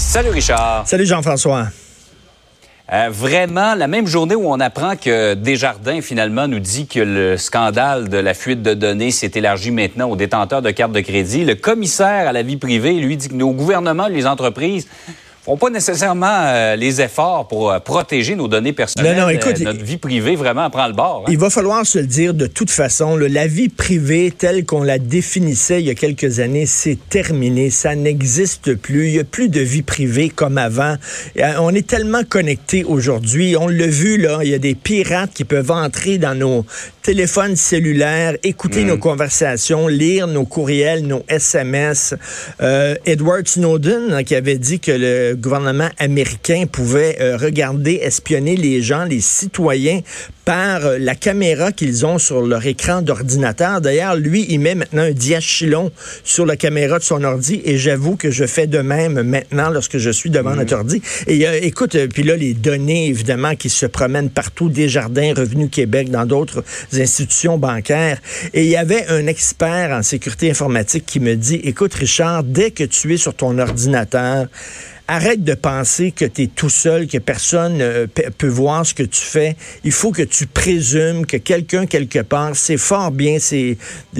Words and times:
Salut 0.00 0.30
Richard. 0.30 0.88
Salut 0.88 1.06
Jean-François. 1.06 1.68
Euh, 2.92 3.10
vraiment, 3.12 3.74
la 3.74 3.86
même 3.86 4.08
journée 4.08 4.34
où 4.34 4.50
on 4.50 4.58
apprend 4.58 4.96
que 4.96 5.34
Desjardins 5.34 6.00
finalement 6.00 6.48
nous 6.48 6.58
dit 6.58 6.88
que 6.88 6.98
le 6.98 7.36
scandale 7.36 8.08
de 8.08 8.16
la 8.16 8.34
fuite 8.34 8.62
de 8.62 8.74
données 8.74 9.12
s'est 9.12 9.30
élargi 9.34 9.70
maintenant 9.70 10.08
aux 10.10 10.16
détenteurs 10.16 10.62
de 10.62 10.70
cartes 10.72 10.90
de 10.90 11.00
crédit, 11.00 11.44
le 11.44 11.54
commissaire 11.54 12.26
à 12.26 12.32
la 12.32 12.42
vie 12.42 12.56
privée 12.56 12.94
lui 12.94 13.16
dit 13.16 13.28
que 13.28 13.34
nos 13.34 13.52
gouvernements, 13.52 14.08
les 14.08 14.26
entreprises 14.26 14.88
font 15.44 15.56
pas 15.56 15.70
nécessairement 15.70 16.26
euh, 16.44 16.76
les 16.76 17.00
efforts 17.00 17.48
pour 17.48 17.70
euh, 17.70 17.78
protéger 17.78 18.36
nos 18.36 18.46
données 18.46 18.74
personnelles. 18.74 19.16
Non, 19.16 19.22
non, 19.22 19.28
écoute, 19.30 19.54
euh, 19.60 19.64
notre 19.64 19.82
vie 19.82 19.96
privée 19.96 20.36
vraiment 20.36 20.68
prend 20.68 20.86
le 20.86 20.92
bord. 20.92 21.24
hein. 21.26 21.30
Il 21.32 21.38
va 21.38 21.48
falloir 21.48 21.86
se 21.86 21.98
le 21.98 22.06
dire 22.06 22.34
de 22.34 22.46
toute 22.46 22.70
façon. 22.70 23.16
là, 23.16 23.26
la 23.28 23.46
vie 23.46 23.70
privée 23.70 24.32
telle 24.36 24.66
qu'on 24.66 24.82
la 24.82 24.98
définissait 24.98 25.80
il 25.80 25.86
y 25.86 25.90
a 25.90 25.94
quelques 25.94 26.40
années, 26.40 26.66
c'est 26.66 26.98
terminé. 27.08 27.70
Ça 27.70 27.94
n'existe 27.94 28.74
plus. 28.74 29.08
Il 29.08 29.12
n'y 29.14 29.18
a 29.18 29.24
plus 29.24 29.48
de 29.48 29.60
vie 29.60 29.82
privée 29.82 30.28
comme 30.28 30.58
avant. 30.58 30.96
On 31.58 31.74
est 31.74 31.86
tellement 31.86 32.22
connectés 32.22 32.84
aujourd'hui. 32.84 33.56
On 33.56 33.68
l'a 33.68 33.86
vu, 33.86 34.18
là. 34.18 34.40
Il 34.42 34.50
y 34.50 34.54
a 34.54 34.58
des 34.58 34.74
pirates 34.74 35.32
qui 35.32 35.44
peuvent 35.44 35.70
entrer 35.70 36.18
dans 36.18 36.34
nos 36.34 36.66
téléphones 37.02 37.56
cellulaires, 37.56 38.36
écouter 38.42 38.84
nos 38.84 38.98
conversations, 38.98 39.88
lire 39.88 40.26
nos 40.26 40.44
courriels, 40.44 41.06
nos 41.06 41.22
SMS. 41.28 42.14
Edward 42.60 43.48
Snowden, 43.48 44.12
hein, 44.12 44.22
qui 44.22 44.34
avait 44.34 44.58
dit 44.58 44.80
que 44.80 44.92
le 44.92 45.29
gouvernement 45.34 45.88
américain 45.98 46.64
pouvait 46.70 47.16
euh, 47.20 47.36
regarder, 47.36 47.94
espionner 47.94 48.56
les 48.56 48.82
gens, 48.82 49.04
les 49.04 49.20
citoyens, 49.20 50.00
par 50.50 50.84
euh, 50.84 50.98
la 50.98 51.14
caméra 51.14 51.70
qu'ils 51.70 52.04
ont 52.04 52.18
sur 52.18 52.42
leur 52.42 52.66
écran 52.66 53.02
d'ordinateur. 53.02 53.80
D'ailleurs, 53.80 54.16
lui, 54.16 54.46
il 54.48 54.58
met 54.58 54.74
maintenant 54.74 55.02
un 55.02 55.12
diachylon 55.12 55.92
sur 56.24 56.44
la 56.44 56.56
caméra 56.56 56.98
de 56.98 57.04
son 57.04 57.22
ordi 57.22 57.60
et 57.64 57.78
j'avoue 57.78 58.16
que 58.16 58.32
je 58.32 58.44
fais 58.46 58.66
de 58.66 58.78
même 58.78 59.22
maintenant 59.22 59.70
lorsque 59.70 59.98
je 59.98 60.10
suis 60.10 60.28
devant 60.28 60.56
notre 60.56 60.74
ordi. 60.74 61.02
Et 61.28 61.46
euh, 61.46 61.58
écoute, 61.62 61.94
euh, 61.94 62.08
puis 62.08 62.24
là, 62.24 62.36
les 62.36 62.54
données, 62.54 63.06
évidemment, 63.06 63.54
qui 63.54 63.68
se 63.70 63.86
promènent 63.86 64.28
partout, 64.28 64.68
Desjardins, 64.68 65.34
Revenu 65.36 65.68
Québec, 65.68 66.10
dans 66.10 66.26
d'autres 66.26 66.64
institutions 66.92 67.56
bancaires. 67.56 68.18
Et 68.52 68.64
il 68.64 68.70
y 68.70 68.76
avait 68.76 69.06
un 69.06 69.28
expert 69.28 69.90
en 69.92 70.02
sécurité 70.02 70.50
informatique 70.50 71.04
qui 71.06 71.20
me 71.20 71.36
dit, 71.36 71.60
écoute, 71.62 71.94
Richard, 71.94 72.42
dès 72.42 72.72
que 72.72 72.82
tu 72.82 73.14
es 73.14 73.18
sur 73.18 73.34
ton 73.34 73.56
ordinateur, 73.58 74.48
Arrête 75.12 75.42
de 75.42 75.54
penser 75.54 76.12
que 76.12 76.24
tu 76.24 76.42
es 76.42 76.46
tout 76.46 76.68
seul, 76.70 77.08
que 77.08 77.18
personne 77.18 77.80
euh, 77.80 78.06
pe- 78.06 78.30
peut 78.30 78.46
voir 78.46 78.86
ce 78.86 78.94
que 78.94 79.02
tu 79.02 79.20
fais. 79.20 79.56
Il 79.82 79.90
faut 79.90 80.12
que 80.12 80.22
tu 80.22 80.46
présumes 80.46 81.26
que 81.26 81.36
quelqu'un 81.36 81.86
quelque 81.86 82.20
part 82.20 82.54
sait 82.54 82.76
fort 82.76 83.10
bien 83.10 83.38
c'est 83.40 83.76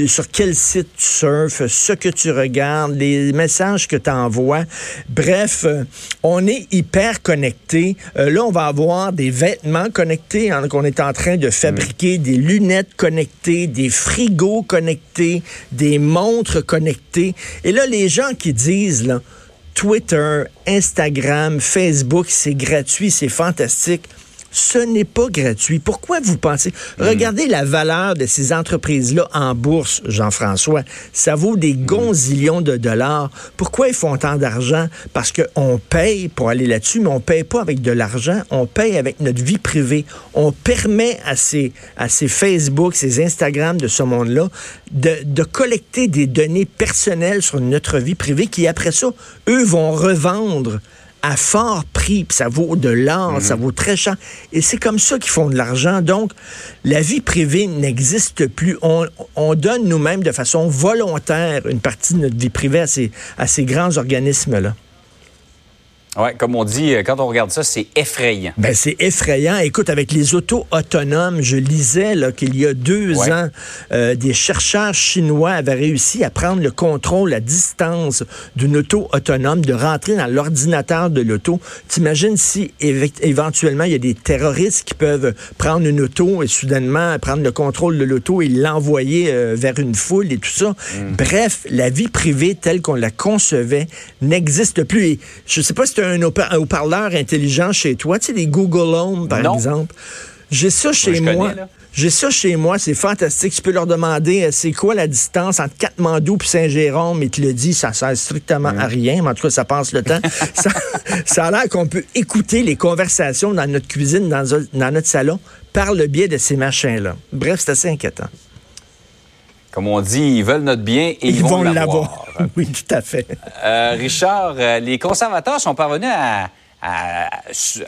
sur 0.09 0.29
quel 0.29 0.53
site 0.57 0.89
tu 0.97 1.05
surfes, 1.05 1.65
ce 1.69 1.93
que 1.93 2.09
tu 2.09 2.33
regardes, 2.33 2.97
les 2.97 3.33
messages 3.33 3.87
que 3.87 3.95
tu 3.95 4.11
envoies. 4.11 4.65
Bref, 5.09 5.63
euh, 5.65 5.85
on 6.25 6.45
est 6.49 6.67
hyper 6.73 7.23
connecté. 7.23 7.97
Euh, 8.17 8.29
là, 8.29 8.45
on 8.45 8.51
va 8.51 8.67
avoir 8.67 9.13
des 9.13 9.31
vêtements 9.31 9.91
connectés 9.93 10.51
hein, 10.51 10.67
qu'on 10.67 10.83
est 10.83 10.99
en 10.99 11.13
train 11.13 11.37
de 11.37 11.51
fabriquer, 11.51 12.19
des 12.19 12.37
lunettes 12.37 12.95
connectées, 12.97 13.69
des 13.69 13.91
frigos 13.91 14.63
connectés, 14.65 15.45
des 15.71 16.01
montres 16.01 16.67
connectées. 16.67 17.37
Et 17.63 17.71
là, 17.71 17.87
les 17.87 18.09
gens 18.09 18.35
qui 18.37 18.53
disent, 18.53 19.07
là, 19.07 19.21
Twitter, 19.81 20.45
Instagram, 20.67 21.59
Facebook, 21.59 22.27
c'est 22.29 22.53
gratuit, 22.53 23.11
c'est 23.11 23.31
fantastique. 23.31 24.07
Ce 24.51 24.79
n'est 24.79 25.05
pas 25.05 25.29
gratuit. 25.31 25.79
Pourquoi 25.79 26.21
vous 26.21 26.37
pensez? 26.37 26.73
Regardez 26.99 27.47
la 27.47 27.65
valeur 27.65 28.15
de 28.15 28.27
ces 28.27 28.53
entreprises-là 28.53 29.29
en 29.33 29.55
bourse, 29.55 30.03
Jean-François. 30.07 30.83
Ça 31.13 31.35
vaut 31.35 31.57
des 31.57 31.75
gonzillions 31.75 32.61
de 32.61 32.77
dollars. 32.77 33.31
Pourquoi 33.57 33.89
ils 33.89 33.95
font 33.95 34.17
tant 34.17 34.37
d'argent? 34.37 34.89
Parce 35.13 35.33
qu'on 35.33 35.79
paye 35.79 36.29
pour 36.29 36.49
aller 36.49 36.67
là-dessus, 36.67 37.01
mais 37.01 37.09
on 37.09 37.21
paye 37.21 37.45
pas 37.45 37.61
avec 37.61 37.81
de 37.81 37.93
l'argent, 37.93 38.43
on 38.51 38.67
paye 38.67 38.97
avec 38.97 39.21
notre 39.21 39.43
vie 39.43 39.59
privée. 39.59 40.05
On 40.35 40.53
permet 40.53 41.19
à 41.25 41.37
ces, 41.37 41.73
à 41.97 42.09
ces 42.09 42.29
Facebook, 42.29 42.95
ces 42.95 43.23
Instagram 43.23 43.81
de 43.81 43.89
ce 43.89 44.03
monde-là 44.03 44.49
de, 44.91 45.19
de 45.25 45.43
collecter 45.45 46.09
des 46.09 46.27
données 46.27 46.65
personnelles 46.65 47.43
sur 47.43 47.61
notre 47.61 47.99
vie 47.99 48.15
privée 48.15 48.47
qui, 48.47 48.67
après 48.67 48.93
ça, 48.93 49.09
eux 49.49 49.65
vont 49.65 49.93
revendre 49.93 50.81
à 51.23 51.37
fort 51.37 51.85
prix, 51.85 52.25
puis 52.25 52.37
ça 52.37 52.49
vaut 52.49 52.77
de 52.77 52.89
l'or, 52.89 53.41
ça 53.41 53.55
vaut 53.55 53.73
très 53.73 53.97
cher. 53.97 54.17
Et 54.53 54.61
c'est 54.61 54.79
comme 54.79 54.99
ça 54.99 55.19
qu'ils 55.19 55.31
font 55.31 55.49
de 55.49 55.57
l'argent. 55.57 56.01
Donc, 56.01 56.33
la 56.85 57.01
vie 57.01 57.21
privée 57.21 57.67
n'existe 57.67 58.47
plus. 58.47 58.79
On, 58.83 59.07
on 59.37 59.55
donne 59.55 59.85
nous-mêmes 59.85 60.23
de 60.23 60.33
façon 60.33 60.69
volontaire 60.69 61.67
une 61.67 61.81
partie 61.81 62.15
de 62.15 62.21
notre 62.21 62.37
vie 62.37 62.51
privée 62.51 62.81
à 62.81 62.87
ces, 62.87 63.11
à 63.39 63.47
ces 63.47 63.65
grands 63.65 63.97
organismes-là. 63.97 64.75
Comme 66.39 66.55
on 66.57 66.65
dit, 66.65 66.95
euh, 66.95 67.03
quand 67.03 67.21
on 67.21 67.27
regarde 67.27 67.51
ça, 67.51 67.63
c'est 67.63 67.87
effrayant. 67.97 68.53
Ben, 68.59 68.75
c'est 68.75 68.97
effrayant. 68.99 69.59
Écoute, 69.59 69.91
avec 69.91 70.13
les 70.13 70.35
autos 70.35 70.67
autonomes, 70.71 71.41
je 71.41 71.57
lisais 71.57 72.15
qu'il 72.37 72.57
y 72.57 72.67
a 72.67 72.75
deux 72.75 73.17
Ouais. 73.17 73.33
ans, 73.33 73.49
euh, 73.93 74.15
des 74.15 74.33
chercheurs 74.33 74.95
chinois 74.95 75.53
avaient 75.53 75.75
réussi 75.75 76.23
à 76.25 76.31
prendre 76.31 76.63
le 76.63 76.71
contrôle 76.71 77.33
à 77.35 77.41
distance 77.41 78.25
d'une 78.57 78.77
auto 78.77 79.09
autonome, 79.13 79.65
de 79.65 79.73
rentrer 79.73 80.17
dans 80.17 80.27
l'ordinateur 80.27 81.11
de 81.11 81.21
l'auto. 81.21 81.61
T'imagines 81.89 82.37
si 82.37 82.73
éve- 82.81 83.13
éventuellement 83.23 83.85
il 83.85 83.93
y 83.93 83.95
a 83.95 83.99
des 83.99 84.15
terroristes 84.15 84.85
qui 84.85 84.95
peuvent 84.95 85.35
prendre 85.59 85.87
une 85.87 86.01
auto 86.01 86.43
et 86.43 86.47
soudainement 86.47 87.19
prendre 87.19 87.43
le 87.43 87.53
contrôle 87.53 87.99
de 87.99 88.05
l'auto 88.05 88.43
et 88.43 88.49
l'envoyer 88.49 89.31
euh, 89.31 89.55
vers 89.57 89.79
une 89.79 89.95
foule 89.95 90.33
et 90.33 90.39
tout 90.39 90.51
ça. 90.51 90.75
Bref, 91.17 91.61
la 91.71 91.91
vie 91.91 92.09
privée 92.09 92.55
telle 92.55 92.81
qu'on 92.83 92.95
la 92.95 93.11
concevait 93.11 93.87
n'existe 94.23 94.85
plus. 94.85 95.05
Et 95.07 95.19
je 95.47 95.61
sais 95.61 95.75
pas 95.75 95.87
si 95.87 96.01
un 96.01 96.10
haut- 96.10 96.10
un 96.11 96.57
haut-parleur 96.57 97.15
intelligent 97.15 97.73
chez 97.73 97.95
toi, 97.97 98.19
tu 98.19 98.27
sais, 98.27 98.33
les 98.33 98.47
Google 98.47 98.95
Home, 98.95 99.29
par 99.29 99.43
Non. 99.43 99.55
exemple. 99.55 99.95
J'ai 100.51 100.71
ça 100.71 100.93
chez 100.93 101.21
moi. 101.21 101.53
J'ai 101.93 102.11
ça 102.11 102.31
chez 102.31 102.55
moi, 102.55 102.79
c'est 102.79 102.95
fantastique. 102.95 103.53
Tu 103.53 103.63
peux 103.63 103.73
leur 103.73 103.87
demander 103.87 104.45
euh, 104.45 104.49
c'est 104.53 104.71
quoi 104.71 104.95
la 104.95 105.09
distance 105.09 105.59
entre 105.59 105.77
Katmandou 105.77 106.39
et 106.41 106.47
Saint-Jérôme, 106.47 107.21
et 107.25 107.29
tu 107.29 107.41
le 107.41 107.53
dis, 107.53 107.75
ça 107.75 107.93
sert 107.93 108.17
strictement 108.17 108.69
à 108.79 108.87
rien, 108.87 109.23
mais 109.23 109.31
en 109.31 109.35
tout 109.35 109.43
cas, 109.43 109.51
ça 109.51 109.65
passe 109.65 109.93
le 109.93 110.03
temps. 110.03 110.21
ça, 110.55 110.71
ça 111.27 111.45
a 111.47 111.51
l'air 111.51 111.69
qu'on 111.69 111.87
peut 111.89 112.05
écouter 112.15 112.63
les 112.63 112.77
conversations 112.77 113.53
dans 113.53 113.69
notre 113.69 113.89
cuisine, 113.89 114.29
dans, 114.29 114.45
dans 114.73 114.95
notre 114.95 115.09
salon, 115.09 115.41
par 115.73 115.93
le 115.95 116.07
biais 116.07 116.29
de 116.29 116.39
ces 116.39 116.57
machins-là. 116.57 117.17
Bref, 117.33 117.61
c'est 117.65 117.73
assez 117.73 117.89
inquiétant. 117.89 118.29
Comme 119.71 119.87
on 119.87 120.01
dit, 120.01 120.39
ils 120.39 120.45
veulent 120.45 120.63
notre 120.63 120.83
bien 120.83 121.11
et 121.11 121.19
ils, 121.23 121.43
vont, 121.43 121.63
l'avoir. 121.63 122.27
oui, 122.57 122.67
tout 122.67 122.95
à 122.95 123.01
fait. 123.01 123.27
Euh, 123.63 123.95
Richard, 123.97 124.55
euh, 124.59 124.81
les 124.81 124.99
conservateurs 124.99 125.61
sont 125.61 125.75
parvenus 125.75 126.11
à, 126.13 126.51
à 126.83 127.29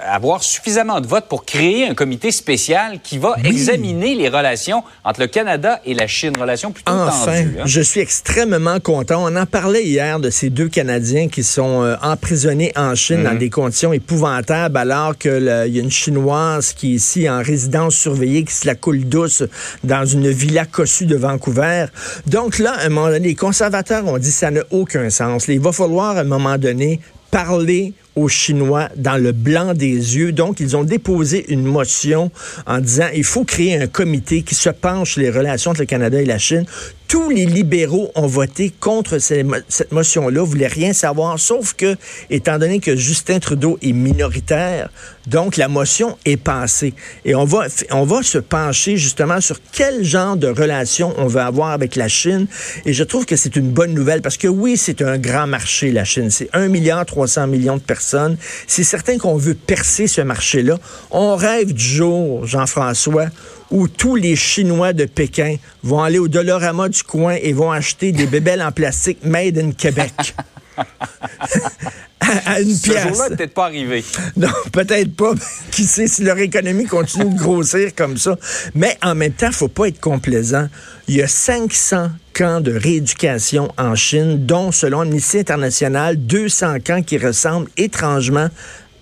avoir 0.06 0.42
suffisamment 0.42 1.00
de 1.00 1.06
votes 1.06 1.26
pour 1.28 1.44
créer 1.46 1.86
un 1.88 1.94
comité 1.94 2.30
spécial 2.30 3.00
qui 3.02 3.16
va 3.18 3.36
examiner 3.44 4.14
les 4.14 4.28
relations 4.28 4.82
entre 5.04 5.20
le 5.20 5.26
Canada 5.28 5.80
et 5.86 5.94
la 5.94 6.06
Chine, 6.06 6.32
relations 6.38 6.72
plutôt 6.72 6.92
Enfin, 6.92 7.32
tendues. 7.42 7.56
hein. 7.60 7.62
je 7.64 7.80
suis 7.80 8.00
extrêmement 8.00 8.80
content. 8.80 9.24
On 9.26 9.34
en 9.36 9.46
parlait 9.46 9.84
hier 9.84 10.20
de 10.20 10.28
ces 10.30 10.50
deux 10.50 10.68
Canadiens 10.68 11.28
qui 11.28 11.42
sont 11.42 11.82
euh, 11.82 11.96
emprisonnés 12.02 12.72
en 12.76 12.94
Chine 12.94 13.18
Mhm. 13.18 13.24
dans 13.24 13.34
des 13.34 13.50
conditions 13.50 13.92
épouvantables, 13.92 14.76
alors 14.76 15.16
que 15.16 15.28
le- 15.28 15.68
il 15.68 15.76
y 15.76 15.80
a 15.80 15.82
une 15.82 15.90
Chinoise 15.90 16.72
qui 16.74 16.92
est 16.92 16.96
ici 16.96 17.28
en 17.30 17.42
résidence 17.42 17.94
surveillée, 17.94 18.44
qui 18.44 18.54
se 18.54 18.66
la 18.66 18.74
coule 18.74 19.04
douce 19.04 19.42
dans 19.84 20.04
une 20.04 20.28
villa 20.30 20.66
cossue 20.66 21.06
de 21.06 21.16
Vancouver. 21.16 21.86
Donc 22.26 22.58
là, 22.58 22.72
à 22.78 22.86
un 22.86 22.88
moment 22.90 23.08
donné, 23.08 23.28
les 23.28 23.34
conservateurs 23.34 24.06
ont 24.06 24.18
dit 24.18 24.30
ça 24.32 24.50
n'a 24.50 24.62
aucun 24.70 25.08
sens. 25.10 25.48
Il 25.48 25.60
va 25.60 25.72
falloir 25.72 26.16
à 26.16 26.20
un 26.20 26.24
moment 26.24 26.58
donné 26.58 27.00
parler 27.32 27.94
aux 28.14 28.28
Chinois 28.28 28.90
dans 28.94 29.16
le 29.16 29.32
blanc 29.32 29.72
des 29.72 30.16
yeux. 30.16 30.32
Donc, 30.32 30.60
ils 30.60 30.76
ont 30.76 30.84
déposé 30.84 31.50
une 31.50 31.64
motion 31.64 32.30
en 32.66 32.78
disant 32.78 33.06
il 33.14 33.24
faut 33.24 33.42
créer 33.42 33.74
un 33.74 33.86
comité 33.88 34.42
qui 34.42 34.54
se 34.54 34.68
penche 34.68 35.16
les 35.16 35.30
relations 35.30 35.70
entre 35.70 35.80
le 35.80 35.86
Canada 35.86 36.20
et 36.20 36.26
la 36.26 36.38
Chine. 36.38 36.66
Tous 37.12 37.28
les 37.28 37.44
libéraux 37.44 38.10
ont 38.14 38.26
voté 38.26 38.72
contre 38.80 39.18
cette 39.18 39.92
motion-là, 39.92 40.42
voulaient 40.42 40.66
rien 40.66 40.94
savoir, 40.94 41.38
sauf 41.38 41.74
que, 41.74 41.94
étant 42.30 42.58
donné 42.58 42.80
que 42.80 42.96
Justin 42.96 43.38
Trudeau 43.38 43.78
est 43.82 43.92
minoritaire, 43.92 44.88
donc 45.26 45.58
la 45.58 45.68
motion 45.68 46.16
est 46.24 46.38
passée. 46.38 46.94
Et 47.26 47.34
on 47.34 47.44
va, 47.44 47.66
on 47.90 48.04
va 48.04 48.22
se 48.22 48.38
pencher 48.38 48.96
justement 48.96 49.42
sur 49.42 49.58
quel 49.72 50.02
genre 50.02 50.38
de 50.38 50.48
relation 50.48 51.12
on 51.18 51.26
veut 51.26 51.42
avoir 51.42 51.72
avec 51.72 51.96
la 51.96 52.08
Chine. 52.08 52.46
Et 52.86 52.94
je 52.94 53.04
trouve 53.04 53.26
que 53.26 53.36
c'est 53.36 53.56
une 53.56 53.68
bonne 53.68 53.92
nouvelle 53.92 54.22
parce 54.22 54.38
que 54.38 54.48
oui, 54.48 54.78
c'est 54.78 55.02
un 55.02 55.18
grand 55.18 55.46
marché, 55.46 55.92
la 55.92 56.04
Chine. 56.04 56.30
C'est 56.30 56.48
1 56.54 56.68
milliard 56.68 57.04
300 57.04 57.46
millions 57.46 57.76
de 57.76 57.82
personnes. 57.82 58.38
C'est 58.66 58.84
certain 58.84 59.18
qu'on 59.18 59.36
veut 59.36 59.54
percer 59.54 60.06
ce 60.06 60.22
marché-là. 60.22 60.78
On 61.10 61.36
rêve 61.36 61.74
du 61.74 61.84
jour, 61.84 62.46
Jean-François, 62.46 63.26
où 63.72 63.88
tous 63.88 64.14
les 64.14 64.36
Chinois 64.36 64.92
de 64.92 65.06
Pékin 65.06 65.56
vont 65.82 66.02
aller 66.02 66.18
au 66.18 66.28
Dolorama 66.28 66.88
du 66.88 67.02
coin 67.02 67.34
et 67.40 67.52
vont 67.52 67.72
acheter 67.72 68.12
des 68.12 68.26
bébelles 68.26 68.62
en 68.62 68.70
plastique 68.70 69.24
made 69.24 69.58
in 69.58 69.72
Québec. 69.72 70.12
à, 72.46 72.60
une 72.60 72.74
Ce 72.74 72.90
pièce. 72.90 73.02
jour-là 73.08 73.28
n'est 73.30 73.36
peut-être 73.36 73.54
pas 73.54 73.66
arrivé. 73.66 74.04
Non, 74.36 74.48
peut-être 74.72 75.14
pas. 75.14 75.32
Qui 75.70 75.84
sait 75.84 76.06
si 76.06 76.22
leur 76.22 76.38
économie 76.38 76.86
continue 76.86 77.32
de 77.32 77.38
grossir 77.38 77.94
comme 77.94 78.16
ça. 78.16 78.36
Mais 78.74 78.96
en 79.02 79.14
même 79.14 79.32
temps, 79.32 79.50
faut 79.52 79.68
pas 79.68 79.88
être 79.88 80.00
complaisant. 80.00 80.68
Il 81.08 81.16
y 81.16 81.22
a 81.22 81.28
500 81.28 82.10
camps 82.34 82.60
de 82.60 82.72
rééducation 82.72 83.70
en 83.76 83.94
Chine, 83.94 84.46
dont, 84.46 84.72
selon 84.72 85.00
Amnesty 85.00 85.38
International, 85.38 86.16
200 86.16 86.76
camps 86.84 87.02
qui 87.02 87.18
ressemblent 87.18 87.68
étrangement 87.76 88.48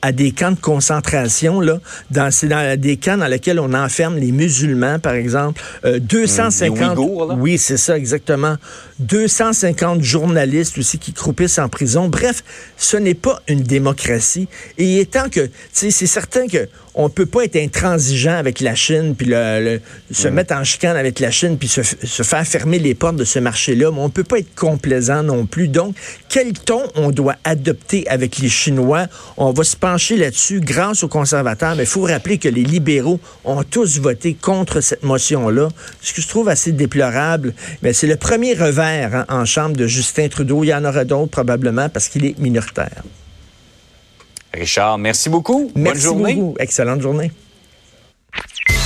à 0.03 0.13
des 0.13 0.33
camps 0.33 0.53
de 0.53 0.59
concentration, 0.61 1.61
là, 1.61 1.79
dans, 2.11 2.31
c'est 2.31 2.49
dans 2.49 2.79
des 2.79 2.97
camps 2.97 3.17
dans 3.19 3.27
lesquels 3.27 3.61
on 3.61 3.75
enferme 3.75 4.17
les 4.17 4.33
musulmans, 4.33 4.99
par 4.99 5.15
exemple. 5.15 5.61
Euh, 5.85 5.99
250... 5.99 6.79
les 6.79 6.87
Ouïghours, 6.87 7.27
là? 7.27 7.35
Oui, 7.39 7.59
c'est 7.59 7.77
ça, 7.77 7.97
exactement. 7.97 8.57
250 9.01 10.03
journalistes 10.03 10.79
aussi 10.79 10.99
qui 10.99 11.13
croupissent 11.13 11.59
en 11.59 11.69
prison. 11.69 12.09
Bref, 12.09 12.45
ce 12.77 12.97
n'est 12.97 13.15
pas 13.15 13.41
une 13.49 13.63
démocratie. 13.63 14.49
Et 14.79 15.01
étant 15.01 15.29
que, 15.29 15.41
tu 15.47 15.53
sais, 15.73 15.91
c'est 15.91 16.07
certain 16.07 16.47
que 16.47 16.69
on 16.95 17.09
peut 17.09 17.25
pas 17.27 17.45
être 17.45 17.55
intransigeant 17.57 18.35
avec 18.35 18.59
la 18.61 18.75
Chine, 18.75 19.15
puis 19.17 19.27
le, 19.29 19.63
le- 19.63 19.81
se 20.15 20.27
mettre 20.27 20.55
en 20.55 20.65
chicane 20.65 20.97
avec 20.97 21.21
la 21.21 21.31
Chine, 21.31 21.57
puis 21.57 21.69
se 21.69 22.23
faire 22.25 22.45
fermer 22.45 22.81
les 22.81 22.95
portes 22.97 23.15
de 23.17 23.25
ce 23.25 23.39
marché-là, 23.39 23.91
mais 23.93 24.01
on 24.01 24.11
peut 24.11 24.25
pas 24.25 24.39
être 24.39 24.55
complaisant 24.57 25.23
non 25.23 25.47
plus. 25.47 25.69
Donc, 25.69 25.95
quel 26.29 26.53
ton 26.53 26.83
on 26.97 27.11
doit 27.11 27.37
adopter 27.45 28.07
avec 28.09 28.39
les 28.39 28.49
Chinois? 28.49 29.07
On 29.37 29.53
va 29.53 29.63
se 29.63 29.77
pencher 29.91 30.17
là-dessus 30.17 30.61
grâce 30.61 31.03
aux 31.03 31.09
conservateurs, 31.09 31.75
mais 31.75 31.83
il 31.83 31.89
faut 31.89 32.03
rappeler 32.03 32.39
que 32.39 32.49
les 32.49 32.63
libéraux 32.63 33.19
ont 33.45 33.65
tous 33.65 33.99
voté 33.99 34.35
contre 34.35 34.81
cette 34.81 35.03
motion-là, 35.03 35.69
ce 36.01 36.13
que 36.13 36.23
je 36.23 36.29
trouve 36.29 36.49
assez 36.49 36.71
déplorable. 36.71 37.55
Mais 37.83 37.93
c'est 37.93 38.07
le 38.07 38.15
premier 38.15 38.55
revers 38.55 39.15
hein, 39.17 39.27
en 39.29 39.45
chambre 39.45 39.75
de 39.75 39.89
Justin 39.89 40.29
Trudeau. 40.29 40.63
Il 40.63 40.69
y 40.69 40.75
en 40.75 40.85
aura 40.85 41.05
d'autres 41.05 41.33
probablement 41.33 41.89
parce 41.89 42.09
qu'il 42.09 42.25
est 42.25 42.39
minoritaire. 42.39 43.03
Richard, 44.55 44.97
merci 44.99 45.29
beaucoup. 45.29 45.73
Bonne 45.75 45.83
Merci 45.83 46.03
journée. 46.03 46.35
beaucoup. 46.35 46.55
Excellente 46.61 47.01
journée. 47.01 47.33